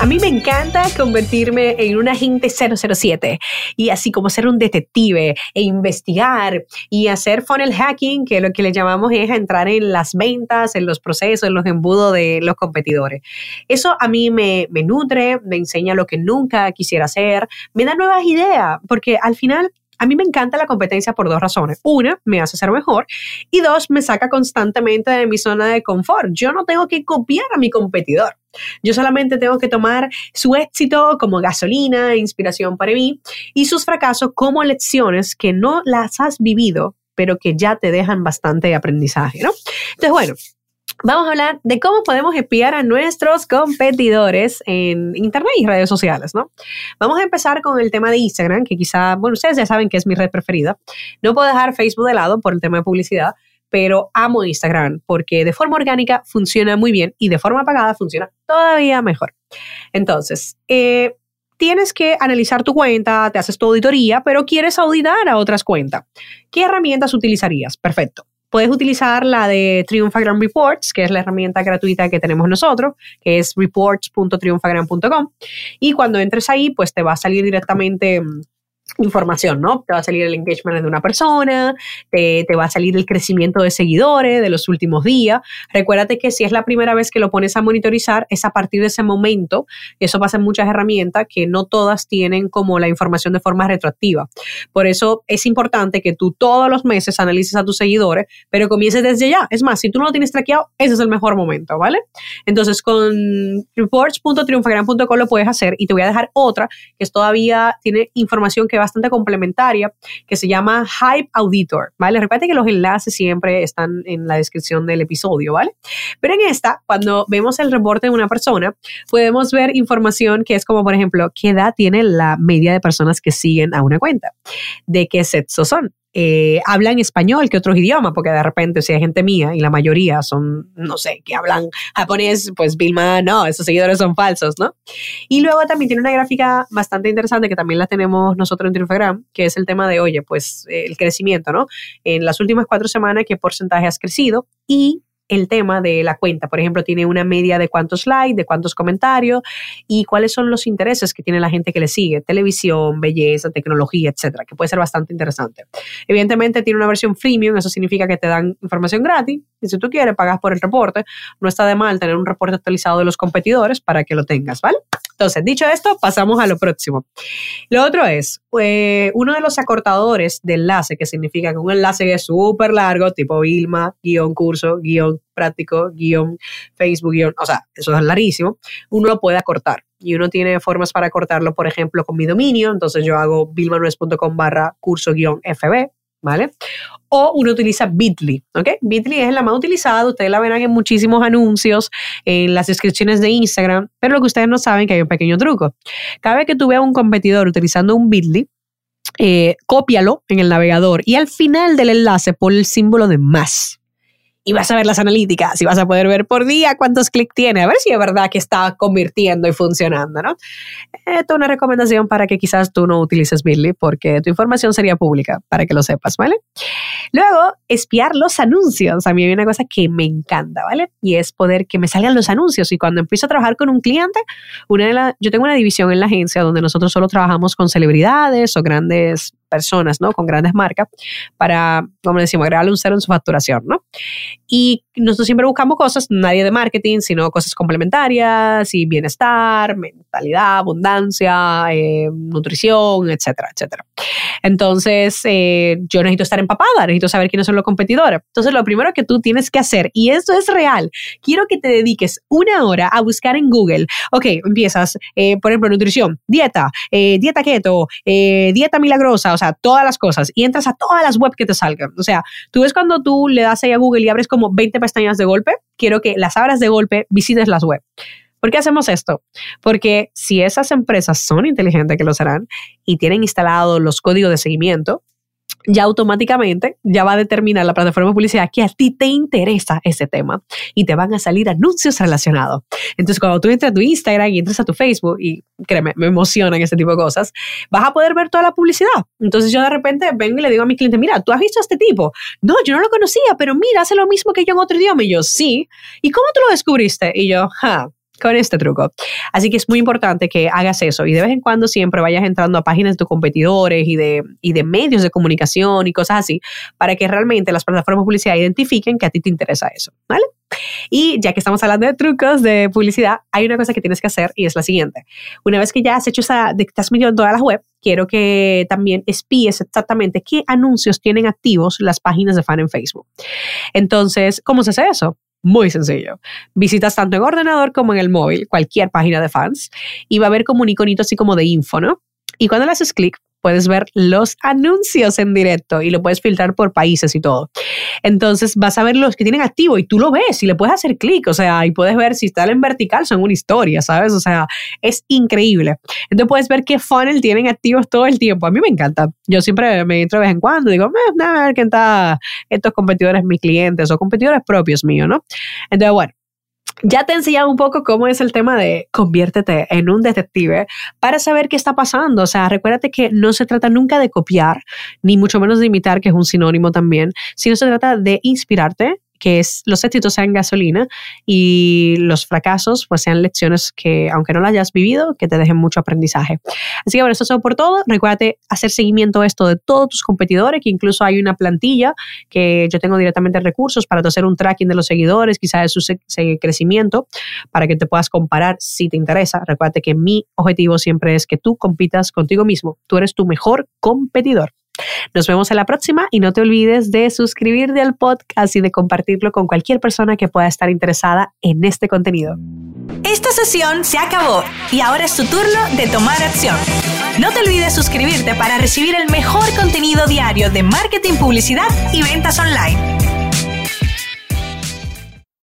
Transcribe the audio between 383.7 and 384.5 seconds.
para hacer un